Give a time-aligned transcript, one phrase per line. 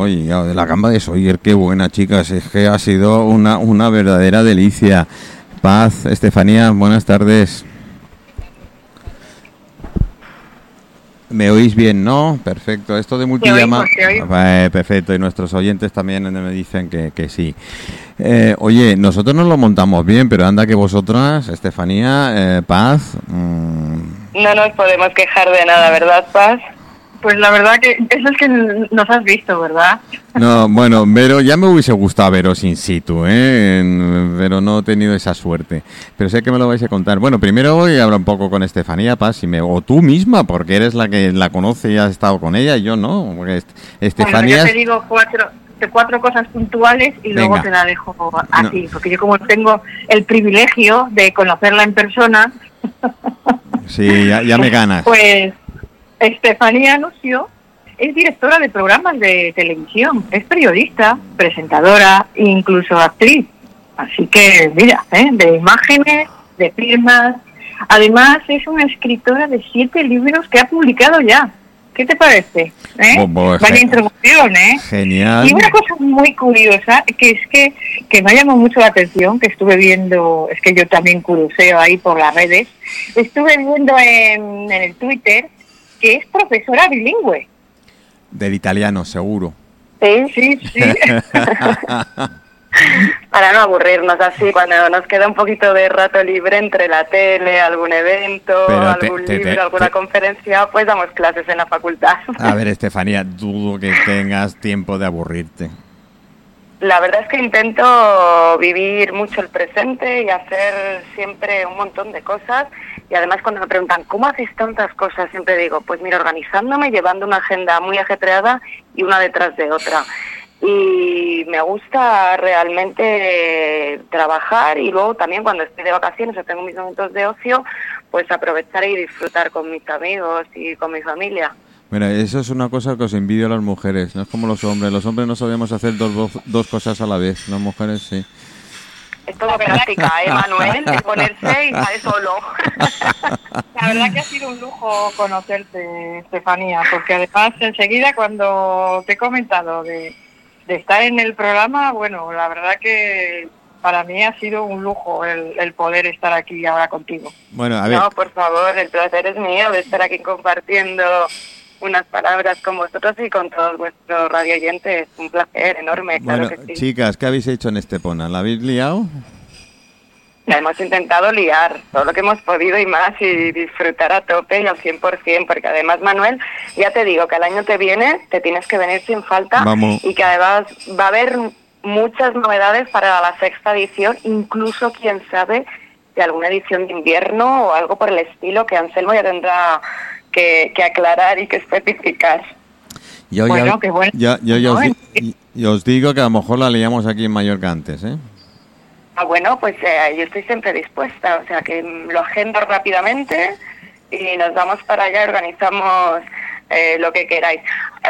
[0.00, 2.30] Oye, ya, de la gamba de Sawyer, qué buena, chicas.
[2.30, 5.06] Es que ha sido una, una verdadera delicia.
[5.60, 7.66] Paz, Estefanía, buenas tardes.
[11.28, 12.38] ¿Me oís bien, no?
[12.42, 12.96] Perfecto.
[12.96, 13.84] Esto de oímos.
[13.98, 15.14] Eh, perfecto.
[15.14, 17.54] Y nuestros oyentes también me dicen que, que sí.
[18.18, 23.18] Eh, oye, nosotros nos lo montamos bien, pero anda que vosotras, Estefanía, eh, Paz.
[23.28, 23.96] mm,
[24.42, 26.58] No nos podemos quejar de nada, ¿verdad, Paz?
[27.20, 30.00] Pues la verdad que eso es que nos has visto, ¿verdad?
[30.34, 33.82] No, bueno, pero ya me hubiese gustado veros in situ, ¿eh?
[34.38, 35.82] Pero no he tenido esa suerte.
[36.16, 37.18] Pero sé que me lo vais a contar.
[37.18, 40.44] Bueno, primero voy a hablar un poco con Estefanía Paz, si me, o tú misma,
[40.44, 43.34] porque eres la que la conoce y has estado con ella, y yo no.
[43.36, 44.56] Porque Est- Estefanía...
[44.56, 45.50] Bueno, yo te digo cuatro,
[45.92, 48.14] cuatro cosas puntuales y luego te la dejo
[48.50, 52.50] así, porque yo como tengo el privilegio de conocerla en persona,
[53.86, 55.02] Sí, ya, ya me ganas.
[55.04, 55.52] pues
[56.20, 57.48] Estefanía Nucio
[57.98, 63.46] es directora de programas de televisión, es periodista, presentadora e incluso actriz.
[63.96, 65.28] Así que, mira, ¿eh?
[65.32, 67.36] de imágenes, de firmas.
[67.88, 71.50] Además, es una escritora de siete libros que ha publicado ya.
[71.92, 72.72] ¿Qué te parece?
[72.98, 73.26] ¿Eh?
[73.28, 74.78] Vaya introducción, ¿eh?
[74.88, 75.46] Genial.
[75.46, 77.74] Y una cosa muy curiosa, que es que,
[78.08, 81.78] que me ha llamado mucho la atención, que estuve viendo, es que yo también curuseo
[81.78, 82.68] ahí por las redes,
[83.14, 85.50] estuve viendo en, en el Twitter
[86.00, 87.46] que es profesora bilingüe.
[88.30, 89.52] Del italiano, seguro.
[90.00, 90.80] Sí, Sí, sí.
[93.30, 97.60] para no aburrirnos así, cuando nos queda un poquito de rato libre entre la tele,
[97.60, 102.14] algún evento, Pero algún te- libro, te- alguna conferencia, pues damos clases en la facultad.
[102.38, 105.70] A ver, Estefanía, dudo que tengas tiempo de aburrirte.
[106.80, 112.22] La verdad es que intento vivir mucho el presente y hacer siempre un montón de
[112.22, 112.68] cosas.
[113.10, 115.30] Y además cuando me preguntan, ¿cómo haces tantas cosas?
[115.30, 118.62] Siempre digo, pues mira, organizándome, llevando una agenda muy ajetreada
[118.94, 120.04] y una detrás de otra.
[120.62, 126.76] Y me gusta realmente trabajar y luego también cuando estoy de vacaciones o tengo mis
[126.76, 127.62] momentos de ocio,
[128.10, 131.54] pues aprovechar y disfrutar con mis amigos y con mi familia.
[131.90, 134.62] Mira, eso es una cosa que os envidio a las mujeres, no es como los
[134.62, 134.92] hombres.
[134.92, 138.24] Los hombres no sabemos hacer dos, dos cosas a la vez, las mujeres sí.
[139.26, 140.84] Es todo práctica, ¿eh, Manuel?
[140.84, 142.32] De ponerse y sale solo.
[143.80, 149.16] La verdad que ha sido un lujo conocerte, Estefanía, porque además enseguida cuando te he
[149.16, 150.14] comentado de,
[150.66, 153.48] de estar en el programa, bueno, la verdad que
[153.80, 157.32] para mí ha sido un lujo el, el poder estar aquí ahora contigo.
[157.52, 161.02] Bueno, a ver, No, por favor, el placer es mío de estar aquí compartiendo
[161.80, 165.08] unas palabras con vosotros y con todos vuestros radioyentes.
[165.16, 166.80] Un placer enorme, claro bueno, que sí.
[166.80, 168.28] chicas, ¿qué habéis hecho en Estepona?
[168.28, 169.06] ¿La habéis liado?
[170.46, 174.60] La hemos intentado liar todo lo que hemos podido y más y disfrutar a tope
[174.60, 176.40] y al 100%, porque además, Manuel,
[176.76, 180.02] ya te digo que el año que viene te tienes que venir sin falta Vamos.
[180.02, 180.64] y que además
[180.98, 181.38] va a haber
[181.82, 185.66] muchas novedades para la sexta edición, incluso, quién sabe,
[186.16, 189.80] de alguna edición de invierno o algo por el estilo que Anselmo ya tendrá
[190.32, 192.42] que, que aclarar y que especificar.
[193.30, 194.12] Yo Bueno, ya, qué bueno.
[194.14, 194.80] ya- yo ya os,
[195.54, 198.16] No, os digo que a lo mejor la liamos aquí en Mallorca antes, ¿eh?
[199.16, 203.56] Ah, bueno, pues eh, yo estoy siempre dispuesta, o sea que lo agendo rápidamente
[204.10, 206.22] y nos vamos para allá, organizamos
[206.70, 207.60] eh, lo que queráis.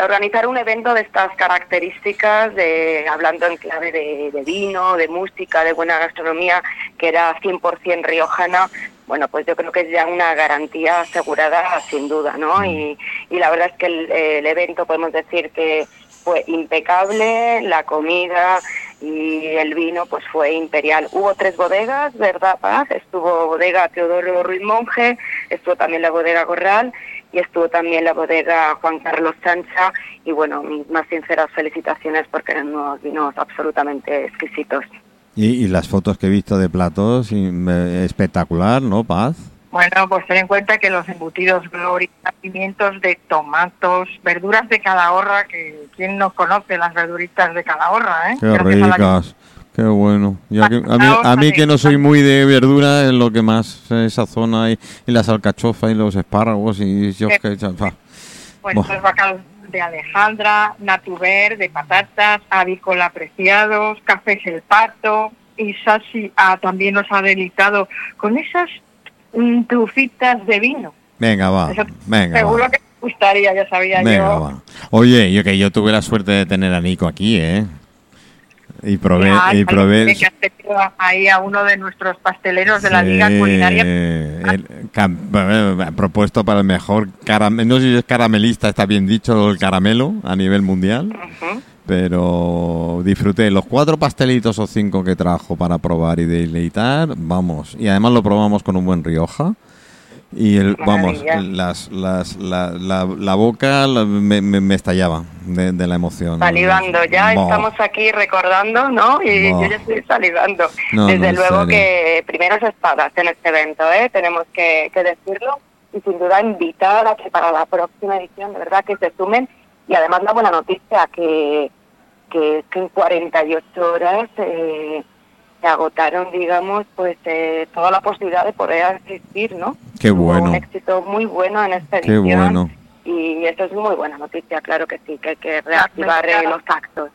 [0.02, 5.64] Organizar un evento de estas características, de hablando en clave de, de vino, de música,
[5.64, 6.62] de buena gastronomía,
[6.96, 8.68] que era 100% riojana,
[9.10, 12.64] bueno, pues yo creo que es ya una garantía asegurada sin duda, ¿no?
[12.64, 12.96] Y,
[13.28, 15.84] y la verdad es que el, el evento podemos decir que
[16.22, 18.60] fue impecable, la comida
[19.00, 21.08] y el vino pues fue imperial.
[21.10, 22.88] Hubo tres bodegas, ¿verdad, Paz?
[22.92, 26.92] Estuvo bodega Teodoro Ruiz Monje, estuvo también la bodega Corral
[27.32, 29.92] y estuvo también la bodega Juan Carlos Sancha
[30.24, 34.84] y bueno, mis más sinceras felicitaciones porque eran unos vinos absolutamente exquisitos.
[35.40, 39.36] Y, y las fotos que he visto de platos, espectacular, ¿no, Paz?
[39.70, 42.10] Bueno, pues ten en cuenta que los embutidos Gloria,
[42.42, 48.36] pimientos de tomatos, verduras de Calahorra, que quién no conoce las verduritas de Calahorra, ¿eh?
[48.38, 49.36] Qué Gracias a la- ricas,
[49.74, 50.36] qué bueno.
[50.50, 53.40] Ya que- a, mí, a mí que no soy muy de verdura, es lo que
[53.40, 57.38] más, esa zona y, y las alcachofas y los espárragos y yo que...
[57.40, 58.74] Pues Buah.
[58.74, 58.90] los
[59.70, 67.06] de Alejandra, Natuver, de patatas, avícola apreciados, cafés el pato, y Sasi ah, también nos
[67.10, 68.68] ha deleitado con esas
[69.34, 70.94] mm, trufitas de vino.
[71.18, 72.70] Venga, va, Eso venga, Seguro va.
[72.70, 74.40] que gustaría, ya sabía Venga, yo.
[74.40, 74.62] va.
[74.90, 77.66] Oye, yo que yo tuve la suerte de tener a Nico aquí, ¿eh?
[78.82, 83.02] Y probé, y probé que has tenido ahí a uno de nuestros pasteleros de la
[83.02, 83.82] Liga Culinaria.
[83.82, 84.64] el
[85.96, 90.14] propuesto para el mejor caramelo, no sé si es caramelista, está bien dicho el caramelo
[90.22, 91.60] a nivel mundial, Ujú.
[91.86, 97.88] pero disfruté los cuatro pastelitos o cinco que trajo para probar y deleitar, vamos, y
[97.88, 99.54] además lo probamos con un buen Rioja.
[100.32, 105.86] Y el, vamos, las, las, la, la, la boca me, me- me estallaba de, de
[105.88, 106.38] la emoción.
[106.38, 109.20] Salivando, ya estamos aquí recordando, ¿no?
[109.22, 110.66] Y yo ya estoy salivando.
[110.92, 114.08] No, Desde no, luego que primeras espadas en este evento, ¿eh?
[114.12, 115.58] Tenemos que, que decirlo
[115.92, 119.48] y sin duda invitar a que para la próxima edición de verdad que se sumen
[119.88, 121.72] y además la buena noticia que,
[122.30, 125.02] que, que en 48 horas eh,
[125.60, 129.76] se agotaron, digamos, pues eh, toda la posibilidad de poder asistir, ¿no?
[129.98, 130.50] Qué Hubo bueno.
[130.50, 132.40] Un éxito muy bueno en esta Qué edición.
[132.52, 132.70] bueno.
[133.04, 136.62] Y eso es muy buena noticia, claro que sí, que hay que reactivar eh, los
[136.66, 137.10] actos.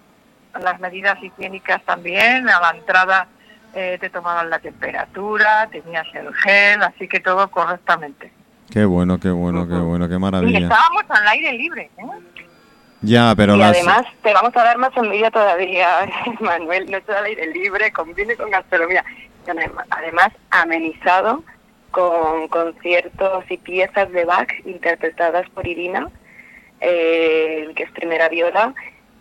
[0.62, 3.28] Las medidas higiénicas también, a la entrada
[3.74, 8.32] eh, te tomaban la temperatura, tenías el gel, así que todo correctamente.
[8.72, 10.60] Qué bueno, qué bueno, qué bueno, qué Y maravilla.
[10.60, 11.90] estábamos al aire libre.
[11.98, 12.04] ¿eh?
[13.06, 13.72] Ya, pero y las...
[13.72, 15.88] además te vamos a dar más envidia todavía,
[16.40, 19.04] Manuel, no al aire libre, conviene con gastronomía,
[19.90, 21.44] además amenizado
[21.92, 26.10] con conciertos y piezas de Bach interpretadas por Irina,
[26.82, 28.74] eh, que es primera viola,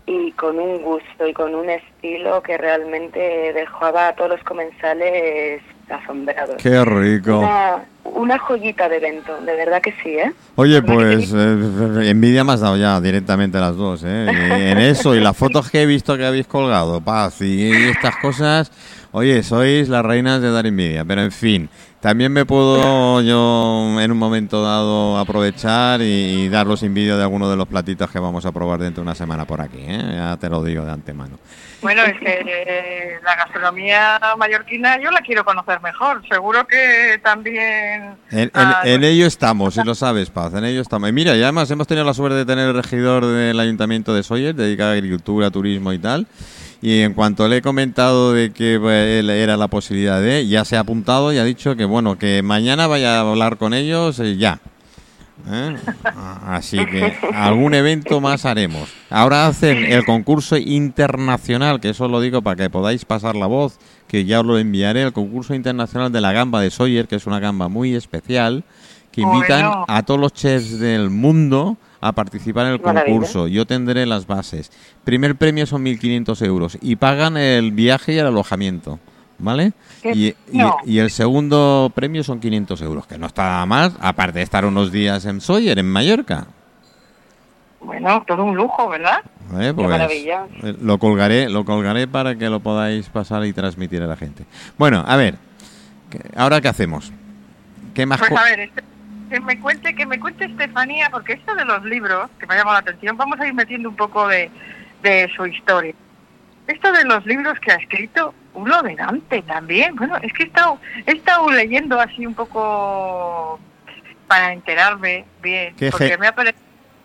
[0.06, 5.62] y con un gusto y con un estilo que realmente dejaba a todos los comensales
[5.88, 6.56] asombrados.
[6.62, 7.38] Qué rico.
[7.38, 7.84] Una,
[8.14, 10.32] una joyita de evento, de verdad que sí, ¿eh?
[10.56, 14.26] Oye, pues eh, envidia me has dado ya directamente las dos, ¿eh?
[14.70, 18.72] En eso y las fotos que he visto que habéis colgado, paz y estas cosas,
[19.12, 21.68] oye, sois las reinas de dar envidia, pero en fin,
[22.00, 26.04] también me puedo yo en un momento dado aprovechar y,
[26.44, 29.14] y daros envidia de alguno de los platitos que vamos a probar dentro de una
[29.14, 30.12] semana por aquí, ¿eh?
[30.14, 31.38] Ya te lo digo de antemano.
[31.84, 36.26] Bueno, es que eh, la gastronomía mallorquina yo la quiero conocer mejor.
[36.26, 38.16] Seguro que también...
[38.30, 41.10] En, ah, en ello estamos, si lo sabes, Paz, en ello estamos.
[41.10, 44.22] Y mira, y además hemos tenido la suerte de tener el regidor del Ayuntamiento de
[44.22, 46.26] Soller, dedicado a agricultura, turismo y tal.
[46.80, 48.76] Y en cuanto le he comentado de que
[49.18, 52.40] él era la posibilidad de, ya se ha apuntado y ha dicho que bueno, que
[52.42, 54.58] mañana vaya a hablar con ellos eh, ya.
[55.50, 55.76] ¿Eh?
[56.04, 58.88] Ah, Así que algún evento más haremos.
[59.10, 63.78] Ahora hacen el concurso internacional, que eso lo digo para que podáis pasar la voz,
[64.06, 67.26] que ya os lo enviaré, el concurso internacional de la gamba de Sawyer, que es
[67.26, 68.64] una gamba muy especial,
[69.10, 69.84] que invitan Bueno.
[69.88, 73.04] a todos los chefs del mundo a participar en el Maravilla.
[73.14, 73.48] concurso.
[73.48, 74.70] Yo tendré las bases.
[75.04, 78.98] Primer premio son 1.500 euros y pagan el viaje y el alojamiento.
[79.44, 79.72] ¿Vale?
[80.02, 80.78] Qué Y, y- no.
[80.86, 84.64] y el segundo premio son 500 euros, que no está nada más, aparte de estar
[84.64, 86.46] unos días en Sawyer, en Mallorca.
[87.80, 89.18] Bueno, todo un lujo, ¿verdad?
[89.60, 89.72] ¿Eh?
[89.74, 90.46] Pues, maravilla.
[90.62, 94.44] eh, Lo colgaré, lo colgaré para que lo podáis pasar y transmitir a la gente.
[94.78, 95.34] Bueno, a ver,
[96.10, 97.12] ¿qué- ¿ahora qué hacemos?
[97.92, 98.18] ¿Qué más?
[98.18, 98.82] Pues a ver, este-
[99.28, 102.58] que me cuente, que me cuente Estefanía, porque esto de los libros, que me ha
[102.58, 104.50] llamado la atención, vamos a ir metiendo un poco de,
[105.02, 105.94] de su historia.
[106.66, 109.94] Esto de los libros que ha escrito, uno de Dante también.
[109.96, 113.58] Bueno, es que he estado, he estado leyendo así un poco
[114.26, 116.62] para enterarme bien, Qué porque me ha parecido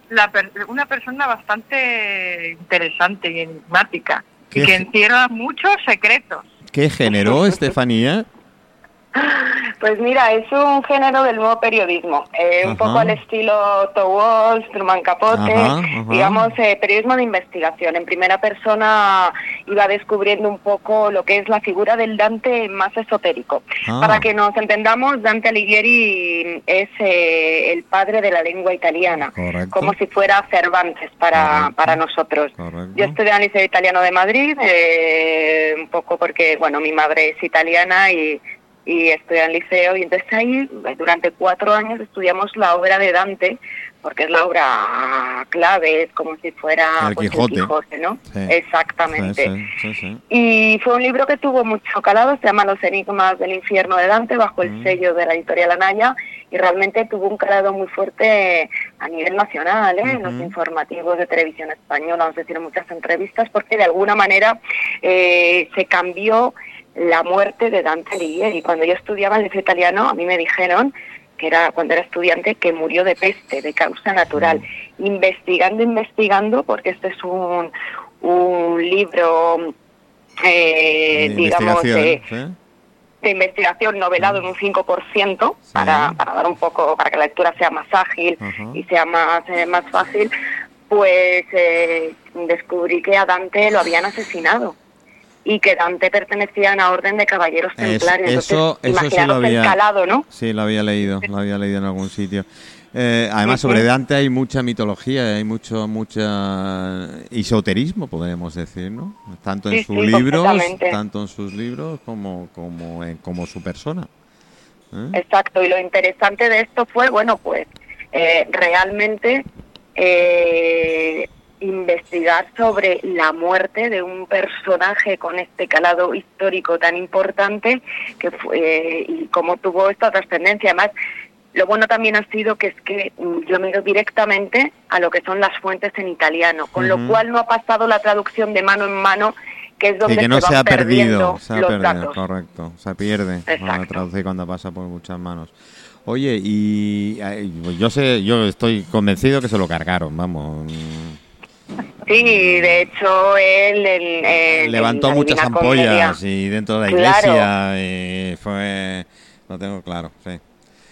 [0.10, 6.46] la per- una persona bastante interesante y enigmática, y que encierra muchos secretos.
[6.72, 8.26] ¿Qué generó Estefanía?
[9.80, 14.66] Pues mira, es un género del nuevo periodismo, eh, un poco al estilo To Walsh,
[14.72, 16.06] Truman Capote, Ajá, ajá.
[16.10, 17.96] digamos eh, periodismo de investigación.
[17.96, 19.32] En primera persona
[19.70, 23.64] iba descubriendo un poco lo que es la figura del Dante más esotérico.
[23.88, 24.00] Ah.
[24.02, 29.70] Para que nos entendamos, Dante Alighieri es eh, el padre de la lengua italiana, Correcto.
[29.72, 32.52] como si fuera Cervantes para, para nosotros.
[32.56, 32.94] Correcto.
[32.96, 37.30] Yo estudié en el Liceo Italiano de Madrid, eh, un poco porque, bueno, mi madre
[37.30, 38.42] es italiana y,
[38.86, 43.12] y estudié en el liceo, y entonces ahí durante cuatro años estudiamos la obra de
[43.12, 43.58] Dante,
[44.02, 47.98] porque es la obra clave, es como si fuera El pues, Quijote.
[48.00, 48.18] ¿no?
[48.34, 48.40] Sí.
[48.50, 49.68] Exactamente.
[49.82, 50.18] Sí, sí.
[50.30, 54.08] Y fue un libro que tuvo mucho calado, se llama Los Enigmas del Infierno de
[54.08, 54.84] Dante, bajo el Mm.
[54.84, 56.16] sello de la editorial Anaya,
[56.52, 60.04] y realmente tuvo un calado muy fuerte a nivel nacional, ¿eh?
[60.04, 64.60] en los informativos de televisión española, nos hicieron muchas entrevistas, porque de alguna manera
[65.02, 66.54] eh, se cambió
[66.96, 68.62] la muerte de Dante Alighieri.
[68.62, 70.94] Cuando yo estudiaba el italiano, a mí me dijeron
[71.40, 74.62] que era cuando era estudiante que murió de peste, de causa natural.
[75.00, 77.72] Investigando, investigando, porque este es un,
[78.22, 79.74] un libro,
[80.44, 82.22] eh, De digamos, de,
[83.24, 85.74] investigación novelado en un 5% Sí.
[85.74, 88.38] para, para dar un poco, para que la lectura sea más ágil
[88.74, 90.30] y sea más, eh, más fácil,
[90.88, 92.14] pues eh,
[92.48, 94.76] descubrí que a Dante lo habían asesinado.
[95.44, 98.32] Y que Dante pertenecía a una orden de caballeros templarios.
[98.32, 100.26] eso, eso sí lo había, calado, ¿no?
[100.30, 102.46] Sí, lo había leído, lo había leído en algún sitio.
[102.94, 109.16] Eh, además, sobre Dante hay mucha mitología, hay mucho mucha esoterismo, podríamos decir, ¿no?
[109.44, 110.48] Tanto en sus libros,
[110.92, 114.08] tanto en sus libros como como como su persona.
[114.92, 115.10] ¿eh?
[115.14, 115.64] Exacto.
[115.64, 117.68] Y lo interesante de esto fue, bueno, pues
[118.12, 119.46] eh, realmente
[121.62, 127.82] investigar sobre la muerte de un personaje con este calado histórico tan importante
[128.18, 130.72] que fue y cómo tuvo esta trascendencia.
[130.72, 130.92] Además,
[131.54, 135.22] lo bueno también ha sido que es que mm, yo ido directamente a lo que
[135.22, 138.86] son las fuentes en italiano, con lo cual no ha pasado la traducción de mano
[138.86, 139.36] en mano,
[139.78, 143.88] que es donde que no se, ha perdido, se ha perdido, correcto, se pierde cuando
[143.88, 145.50] traduce cuando pasa por muchas manos.
[146.06, 147.20] Oye, y
[147.78, 150.72] yo sé, yo estoy convencido que se lo cargaron, vamos.
[152.10, 159.06] Sí, de hecho él, levantó muchas ampollas y dentro de la iglesia y fue,
[159.48, 160.40] lo tengo claro, sí.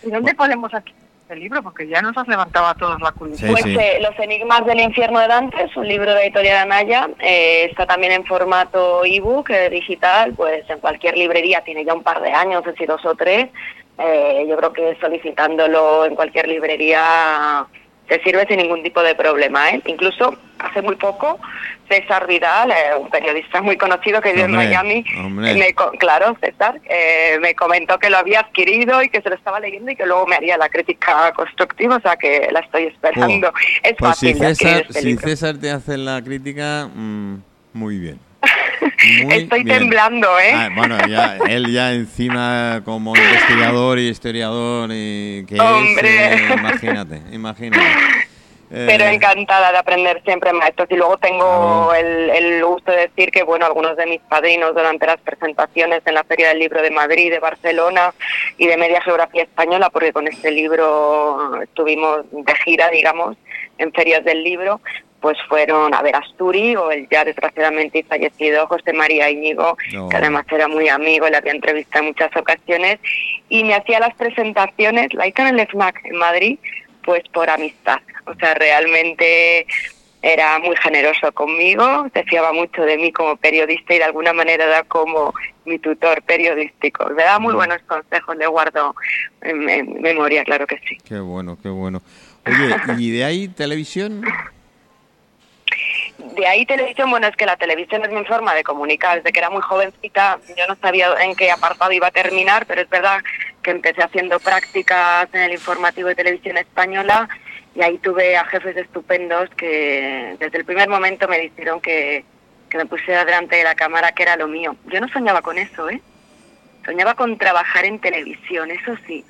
[0.03, 0.93] ¿Y dónde podemos aquí
[1.29, 1.63] el libro?
[1.63, 3.49] Porque ya nos has levantado a todos la curiosidad.
[3.51, 7.09] pues eh, Los Enigmas del Infierno de Dante es un libro de editorial de Anaya.
[7.19, 12.03] Eh, está también en formato ebook, eh, digital, pues en cualquier librería, tiene ya un
[12.03, 13.47] par de años, es decir, dos o tres.
[13.97, 17.65] yo creo que solicitándolo en cualquier librería
[18.07, 19.69] te sirve sin ningún tipo de problema.
[19.69, 19.81] ¿eh?
[19.85, 21.39] Incluso hace muy poco
[21.89, 27.37] César Vidal, eh, un periodista muy conocido que vive en Miami, me, claro, César, eh,
[27.39, 30.25] me comentó que lo había adquirido y que se lo estaba leyendo y que luego
[30.25, 33.49] me haría la crítica constructiva, o sea que la estoy esperando.
[33.49, 34.33] Oh, es pues fácil.
[34.33, 37.37] Si César, si César te hace la crítica, mm,
[37.73, 38.26] muy bien.
[39.29, 40.51] Estoy temblando, ¿eh?
[40.53, 46.33] Ah, bueno, ya, él ya encima como investigador y historiador y que Hombre.
[46.33, 47.85] Eh, imagínate, imagínate.
[48.69, 50.89] Pero eh, encantada de aprender siempre maestros.
[50.91, 55.05] Y luego tengo el, el, gusto de decir que, bueno, algunos de mis padrinos durante
[55.05, 58.13] las presentaciones en la Feria del Libro de Madrid, de Barcelona
[58.57, 63.37] y de Media Geografía Española, porque con este libro estuvimos de gira, digamos,
[63.77, 64.81] en ferias del libro,
[65.21, 69.75] pues fueron a ver Asturi o el ya desgraciadamente fallecido José María Íñigo,
[70.09, 72.99] que además era muy amigo, le había entrevistado en muchas ocasiones,
[73.49, 76.59] y me hacía las presentaciones, la en el FMAC en Madrid,
[77.03, 77.99] pues por amistad.
[78.25, 79.65] O sea, realmente
[80.21, 84.65] era muy generoso conmigo, se fiaba mucho de mí como periodista y de alguna manera
[84.65, 85.33] era como
[85.65, 87.07] mi tutor periodístico.
[87.15, 88.95] Me da muy buenos consejos, le guardo
[89.41, 90.97] en memoria, claro que sí.
[91.07, 92.01] Qué bueno, qué bueno.
[92.45, 94.23] Oye, ¿y de ahí televisión?
[96.17, 99.17] De ahí televisión, bueno, es que la televisión es mi forma de comunicar.
[99.17, 102.81] Desde que era muy jovencita, yo no sabía en qué apartado iba a terminar, pero
[102.81, 103.19] es verdad
[103.61, 107.27] que empecé haciendo prácticas en el informativo de televisión española
[107.75, 112.25] y ahí tuve a jefes estupendos que desde el primer momento me dijeron que,
[112.69, 114.75] que me pusiera delante de la cámara, que era lo mío.
[114.85, 116.01] Yo no soñaba con eso, ¿eh?
[116.85, 119.23] Soñaba con trabajar en televisión, eso sí.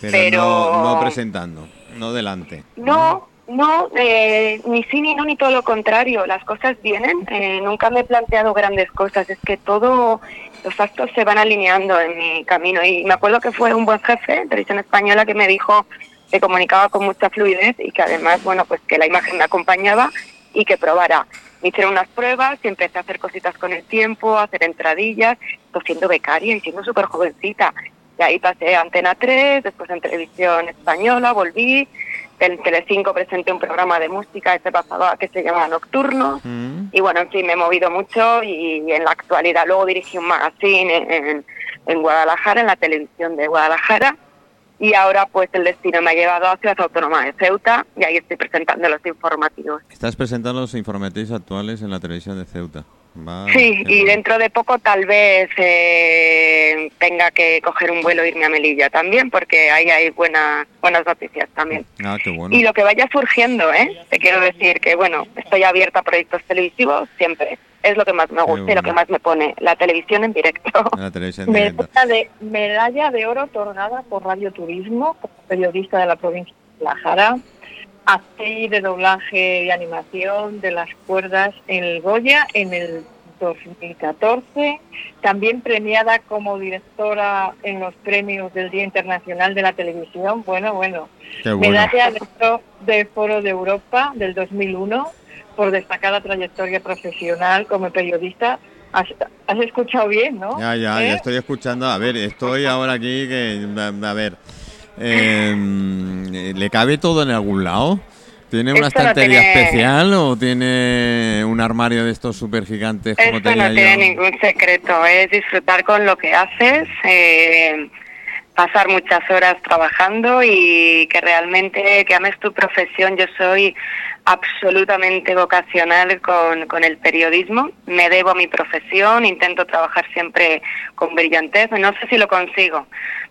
[0.00, 2.62] Pero, No, no presentando, no delante.
[2.76, 6.26] No, no, eh, ni sí ni no, ni todo lo contrario.
[6.26, 7.26] Las cosas vienen.
[7.30, 9.28] Eh, nunca me he planteado grandes cosas.
[9.28, 10.20] Es que todo,
[10.64, 12.84] los actos se van alineando en mi camino.
[12.84, 15.86] Y me acuerdo que fue un buen jefe de televisión española que me dijo
[16.30, 20.10] que comunicaba con mucha fluidez y que además, bueno, pues que la imagen me acompañaba
[20.54, 21.26] y que probara.
[21.60, 25.36] Me hicieron unas pruebas y empecé a hacer cositas con el tiempo, a hacer entradillas,
[25.72, 27.74] pues siendo becaria y siendo súper jovencita.
[28.18, 31.88] Y ahí pasé a Antena 3, después en televisión española, volví,
[32.40, 36.88] en Telecinco presenté un programa de música este pasado que se llama Nocturno mm.
[36.92, 40.26] y bueno, en fin, me he movido mucho y, en la actualidad luego dirigí un
[40.26, 41.44] magazine en,
[41.86, 44.16] en, Guadalajara, en la televisión de Guadalajara
[44.78, 48.16] y ahora pues el destino me ha llevado a Ciudad Autónoma de Ceuta y ahí
[48.16, 49.82] estoy presentando los informativos.
[49.90, 52.84] Estás presentando los informativos actuales en la televisión de Ceuta
[53.52, 58.44] sí, y dentro de poco tal vez eh, tenga que coger un vuelo e irme
[58.44, 61.84] a Melilla también, porque ahí hay buenas buenas noticias también.
[62.04, 62.54] Ah, qué bueno.
[62.54, 63.96] Y lo que vaya surgiendo, ¿eh?
[64.08, 67.58] Te quiero decir que, bueno, estoy abierta a proyectos televisivos siempre.
[67.82, 70.34] Es lo que más me gusta y lo que más me pone, la televisión en
[70.34, 70.84] directo.
[70.98, 71.88] La televisión en directo.
[72.06, 77.36] De, medalla de oro otorgada por Radio Turismo, como periodista de la provincia de Guadalajara
[78.14, 83.04] actriz de doblaje y animación de las cuerdas en el Goya en el
[83.38, 84.80] 2014,
[85.22, 91.08] también premiada como directora en los premios del Día Internacional de la Televisión, bueno, bueno,
[91.58, 92.10] medalla
[92.80, 95.08] de Foro de Europa del 2001
[95.56, 98.58] por destacada trayectoria profesional como periodista.
[98.92, 99.06] Has,
[99.62, 100.58] escuchado bien, ¿no?
[100.58, 101.14] Ya, ya, ya ¿Eh?
[101.14, 101.86] estoy escuchando.
[101.86, 104.34] A ver, estoy ahora aquí que, a ver,
[104.98, 108.00] eh, ¿Le cabe todo en algún lado?
[108.50, 113.16] ¿Tiene una Esto no estantería tiene- especial o tiene un armario de estos súper gigantes
[113.16, 113.98] como Esto tenía no tiene yo?
[114.00, 117.88] ningún secreto, es disfrutar con lo que haces, eh,
[118.56, 123.16] pasar muchas horas trabajando y que realmente que ames tu profesión.
[123.16, 123.74] Yo soy
[124.24, 130.60] absolutamente vocacional con, con el periodismo, me debo a mi profesión, intento trabajar siempre
[130.94, 132.86] con brillantez, no sé si lo consigo,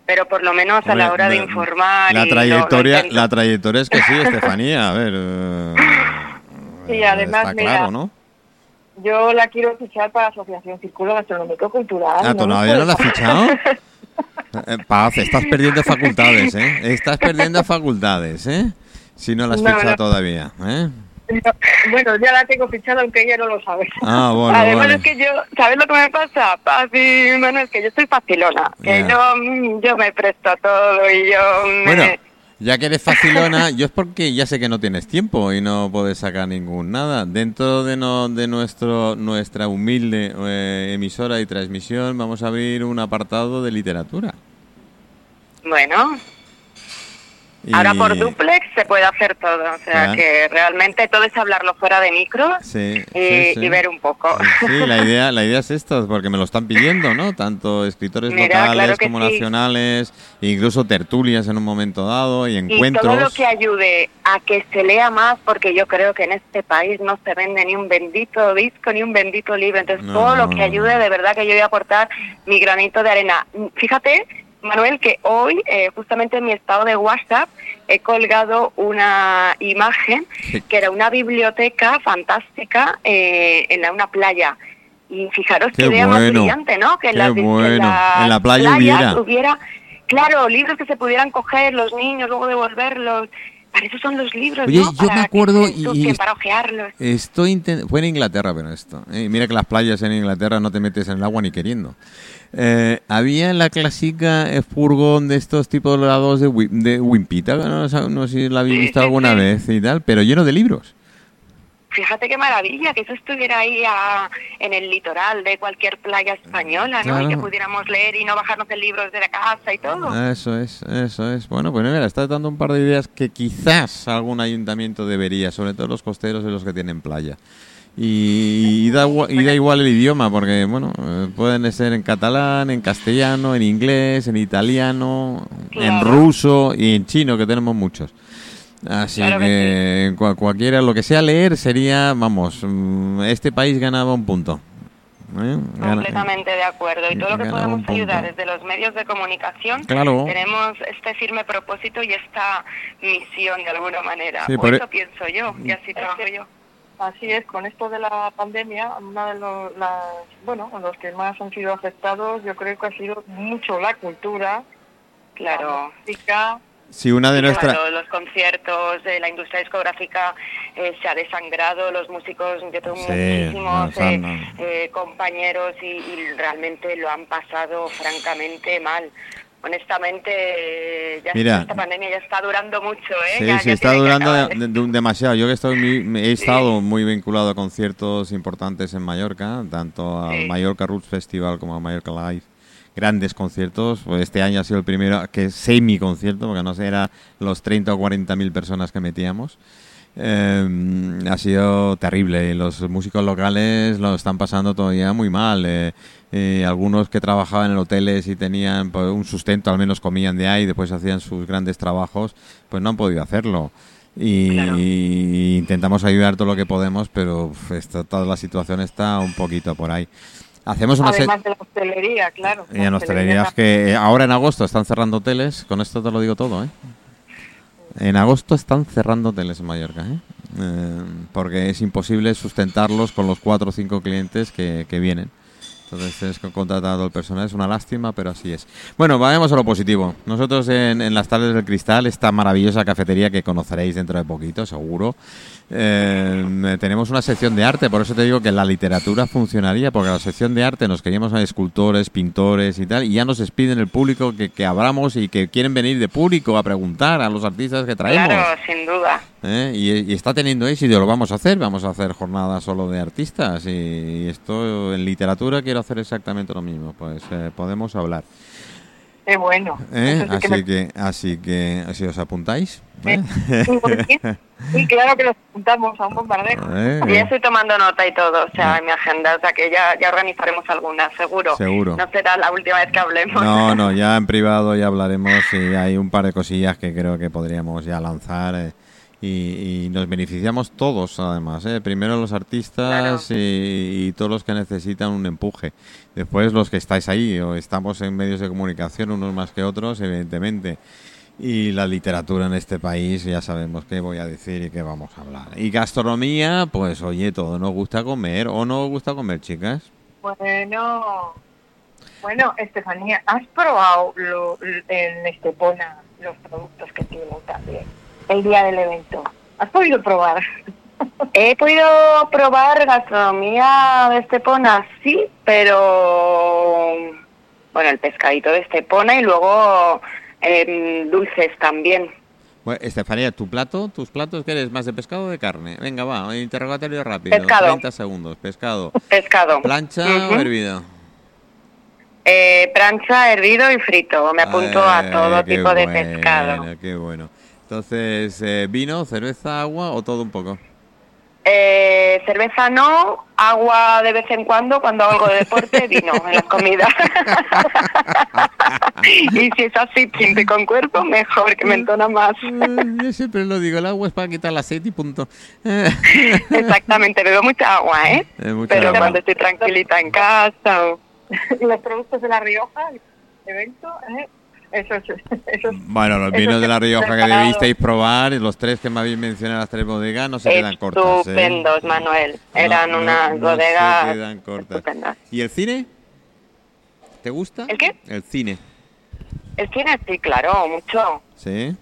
[0.10, 2.12] pero por lo menos a la hora de la- informar.
[2.16, 4.90] La y lo- lo trayectoria, la trayectoria es que sí, Estefanía.
[4.90, 5.14] A ver.
[5.16, 5.76] eh,
[6.88, 8.10] Sí, además, está mira, claro, ¿no?
[9.04, 12.22] Yo la quiero fichar para Asociación Círculo Gastronómico Cultural.
[12.24, 13.46] Ah, ¿tú me todavía no la has fichado?
[14.66, 16.80] Eh, Paz, estás perdiendo facultades, ¿eh?
[16.92, 18.72] Estás perdiendo facultades, ¿eh?
[19.16, 19.96] Si no la has No, fichado no.
[19.96, 20.90] todavía, ¿eh?
[21.92, 23.88] Bueno, ya la tengo fichada, aunque ella no lo sabe.
[24.02, 24.96] Ah, bueno, Además vale.
[24.96, 26.58] es que yo, ¿sabes lo que me pasa?
[26.64, 31.32] Papi, Manuel, que yo soy facilona, que yo, mm, yo me presto a todo y
[31.32, 31.86] yo me...
[31.86, 32.04] Bueno,
[32.62, 35.90] ya que eres facilona, yo es porque ya sé que no tienes tiempo y no
[35.94, 37.26] puedes sacar ningún nada.
[37.26, 43.00] Dentro de, no, de nuestro nuestra humilde eh, emisora y transmisión vamos a abrir un
[43.00, 44.34] apartado de literatura.
[45.64, 46.18] Bueno,
[47.66, 51.74] Y- ahora por duplex se puede hacer todo, o sea que realmente todo es hablarlo
[51.76, 53.60] fuera de micro Sí, y, sí, sí.
[53.66, 54.30] y ver un poco.
[54.62, 57.34] Sí, la idea, la idea es esta, porque me lo están pidiendo, ¿no?
[57.36, 62.58] Tanto escritores Mira, locales claro como nacionales, incluso tertulias en un momento dado y Y
[62.58, 63.06] encuentros.
[63.06, 66.64] todo lo que ayude a que se lea más, porque yo creo que en este
[66.64, 69.80] país no se vende ni un bendito disco ni un bendito libro.
[69.80, 72.08] Entonces, No, todo no, lo que ayude, de verdad que yo voy a aportar
[72.46, 73.46] mi granito de arena.
[73.76, 74.26] Fíjate,
[74.62, 77.50] Manuel, que hoy, eh, justamente en mi estado de WhatsApp,
[77.88, 80.26] he colgado una imagen
[80.68, 84.58] que era una biblioteca fantástica eh, en la- una playa.
[85.10, 87.00] Y fijaros Qué qué idea más bueno, brillante, ¿no?
[87.00, 87.88] Que qué las- bueno.
[87.88, 89.20] las En la playa hubiera.
[89.20, 89.60] hubiera,
[90.08, 93.30] claro, libros que se pudieran coger los niños, luego devolverlos.
[93.72, 94.92] Para eso son los libros, Oye, ¿no?
[94.92, 96.92] yo Para me que acuerdo se y- para ojearlos.
[97.00, 99.04] Estoy fue en Inglaterra, pero esto.
[99.12, 101.96] eh, mira que las playas en Inglaterra no te metes en el agua ni queriendo.
[102.54, 107.56] Eh, había en la clásica eh, furgón de estos tipos lados de, Wi- de Wimpita,
[107.56, 110.96] no, no sé si la habéis visto alguna vez y tal, pero lleno de libros.
[111.92, 114.30] Fíjate qué maravilla que eso estuviera ahí a-
[114.60, 117.22] en el litoral de cualquier playa española, ¿no?
[117.24, 120.32] Y que pudiéramos leer y no bajarnos el libro desde la casa y todo.
[120.32, 121.50] Eso es, eso es.
[121.50, 125.74] Bueno, pues mira, estás dando un par de ideas que quizás algún ayuntamiento debería, sobre
[125.74, 127.38] todo los costeros y los que tienen playa.
[128.02, 132.70] Y, y da, y da igual el idioma, porque bueno, eh, pueden ser en catalán,
[132.70, 136.10] en castellano, en inglés, en italiano, en Claro.
[136.10, 138.14] ruso y en chino, que tenemos muchos.
[138.90, 143.78] Así Claro que que cua- cualquiera, lo que sea leer sería, vamos, mm, este país
[143.80, 144.62] ganaba un punto.
[145.38, 145.58] ¿eh?
[145.80, 147.04] Completamente de acuerdo.
[147.12, 150.24] Y todo lo que podemos ayudar desde los medios de comunicación, Claro.
[150.26, 152.64] tenemos este firme propósito y esta
[153.02, 154.46] misión de alguna manera.
[154.48, 156.46] Sí, por e- eso pienso yo, y así trabajo yo.
[157.00, 160.04] Así es, con esto de la pandemia, una de los, las,
[160.44, 164.64] bueno, los que más han sido afectados, yo creo que ha sido mucho la cultura,
[165.38, 165.94] la Claro.
[166.06, 166.60] música,
[166.90, 167.74] Si una de nuestras...
[167.74, 170.36] claro, los conciertos, eh, la industria discográfica
[170.76, 174.38] eh, se ha desangrado, los músicos, yo tengo Sí, muchísimos no, eh, no.
[174.58, 179.10] eh, compañeros y, y realmente lo han pasado francamente mal.
[179.62, 181.62] Honestamente, ya Mira.
[181.62, 183.40] esta pandemia ya está durando mucho, ¿eh?
[183.40, 185.36] Sí, Ya- sí, ya está durando de- de- demasiado.
[185.36, 190.38] Yo que estoy muy- he estado muy vinculado a conciertos importantes en Mallorca, tanto al
[190.42, 190.46] Sí.
[190.48, 192.44] Mallorca Roots Festival como al Mallorca Live.
[192.96, 194.02] Grandes conciertos.
[194.06, 197.62] Pues este año ha sido el primero que es semi-concierto, porque no sé, era los
[197.62, 199.58] 30 o 40 mil personas que metíamos.
[200.22, 202.52] Eh, ha sido terrible.
[202.52, 205.64] y Los músicos locales lo están pasando todavía muy mal.
[205.66, 205.94] Eh,
[206.32, 210.48] eh, algunos que trabajaban en hoteles y tenían pues, un sustento, al menos comían de
[210.48, 212.36] ahí, después hacían sus grandes trabajos,
[212.70, 213.72] pues no han podido hacerlo.
[214.16, 214.78] Y, Claro.
[214.78, 219.34] y intentamos ayudar todo lo que podemos, pero uf, esto- toda la situación está un
[219.34, 220.08] poquito por ahí.
[220.66, 222.66] Hacemos una además de la hostelería, claro.
[222.72, 225.80] y en La hostelería es hostelería que eh, ahora en agosto están cerrando hoteles, con
[225.82, 226.68] esto te lo digo todo, ¿eh?
[228.00, 230.20] En agosto están cerrando hoteles en Mallorca, ¿eh?
[230.58, 235.30] Eh, porque es imposible sustentarlos con los cuatro o cinco clientes que, que vienen.
[235.92, 238.68] Entonces a todo el personal, es una lástima, pero así es.
[238.98, 240.16] Bueno, vayamos a lo positivo.
[240.26, 244.66] Nosotros en, en las Tardes del Cristal, esta maravillosa cafetería que conoceréis dentro de poquito,
[244.66, 245.16] seguro,
[245.72, 250.10] eh, tenemos una sección de arte, por eso te digo que la literatura funcionaría, porque
[250.10, 253.80] la sección de arte nos queríamos a escultores, pintores y tal, y ya nos piden
[253.80, 257.44] el público que, que abramos y que quieren venir de público a preguntar a los
[257.44, 258.28] artistas que traemos.
[258.28, 259.22] Claro, sin duda.
[259.44, 259.72] ¿Eh?
[259.76, 263.00] Y, y está teniendo éxito, lo vamos a hacer, vamos a hacer jornadas solo de
[263.00, 268.24] artistas y, y esto en literatura quiero hacer exactamente lo mismo, pues eh, podemos hablar.
[269.26, 269.78] Qué bueno.
[269.94, 270.26] ¿Eh?
[270.26, 272.82] Eso sí que Así me- que, así que, si os apuntáis.
[273.06, 273.22] ¿eh?
[274.74, 276.60] Sí, claro que nos apuntamos a un bombardeo.
[276.76, 277.02] ¿Eh?
[277.08, 279.98] Ya estoy tomando nota y todo, o sea, en mi agenda, o sea que ya,
[280.02, 281.56] ya organizaremos alguna, seguro.
[281.56, 281.96] Seguro.
[281.96, 283.42] No será la última vez que hablemos.
[283.44, 287.18] No, no, ya en privado ya hablaremos y hay un par de cosillas que creo
[287.20, 288.72] que podríamos ya lanzar eh,
[289.22, 291.66] y, y nos beneficiamos todos además.
[291.66, 291.82] eh.
[291.82, 293.20] Primero los artistas Claro.
[293.40, 295.74] y, y todos los que necesitan un empuje.
[296.16, 300.00] Después los que estáis ahí o estamos en medios de comunicación, unos más que otros,
[300.02, 300.78] evidentemente.
[301.42, 305.10] Y la literatura en este país, ya sabemos qué voy a decir y qué vamos
[305.18, 305.48] a hablar.
[305.58, 309.84] Y gastronomía, pues oye, todo nos gusta comer o no os gusta comer, chicas.
[310.22, 311.34] Bueno,
[312.22, 317.86] bueno, Estefanía, ¿has probado lo, en Estepona los productos que tienen también
[318.30, 319.24] el día del evento?
[319.58, 320.42] ¿Has podido probar?
[321.34, 321.86] He podido
[322.32, 326.96] probar gastronomía de Estepona, sí, pero
[327.74, 330.02] bueno, el pescadito de Estepona y luego
[330.42, 332.10] em, dulces también.
[332.66, 333.90] Bueno, Estefanía, ¿tu plato?
[333.90, 334.72] ¿Tus platos qué eres?
[334.72, 335.78] ¿Más de pescado o de carne?
[335.80, 337.38] Venga, va, interrogatorio rápido.
[337.38, 337.68] Pescado.
[337.68, 338.38] 30 segundos.
[338.38, 338.92] Pescado.
[339.10, 339.62] Pescado.
[339.62, 340.84] ¿Plancha o hervido?
[342.26, 344.34] Eh, plancha, hervido y frito.
[344.34, 346.66] Me apunto Ay, a todo tipo de bueno, pescado.
[346.80, 347.30] Qué bueno.
[347.70, 350.58] Entonces, eh, ¿vino, cerveza, agua o todo un poco?
[351.46, 356.34] Eh, cerveza no, agua de vez en cuando, cuando hago algo de deporte, vino en
[356.34, 356.90] las comidas.
[359.04, 362.34] y si es así, siempre con cuerpo, mejor, que me entona más.
[362.42, 365.28] Eh, yo siempre lo digo, el agua es para quitar la sed y punto.
[365.64, 368.26] Exactamente, bebo mucha agua, ¿eh?
[368.40, 369.00] Eh, mucha Pero agua.
[369.00, 371.00] cuando estoy tranquilita en casa o...
[371.62, 372.90] los productos de La Rioja,
[373.46, 374.28] evento, ¿eh?
[374.72, 375.04] Eso es...
[375.48, 379.00] Eso es Bueno, los vinos de La Rioja que debisteis probar, los tres que me
[379.00, 381.04] habéis mencionado, las tres bodegas, no se quedan cortas.
[381.06, 381.20] ¿eh?
[381.20, 382.40] Estupendos, Manuel.
[382.54, 384.78] Eran no, unas no bodegas se quedan cortas.
[384.78, 385.18] estupendas.
[385.32, 385.86] ¿Y el cine?
[387.24, 387.66] ¿Te gusta?
[387.68, 387.96] ¿El qué?
[388.08, 388.58] El cine.
[389.58, 391.22] El cine sí, claro, mucho.
[391.36, 391.76] ¿Sí?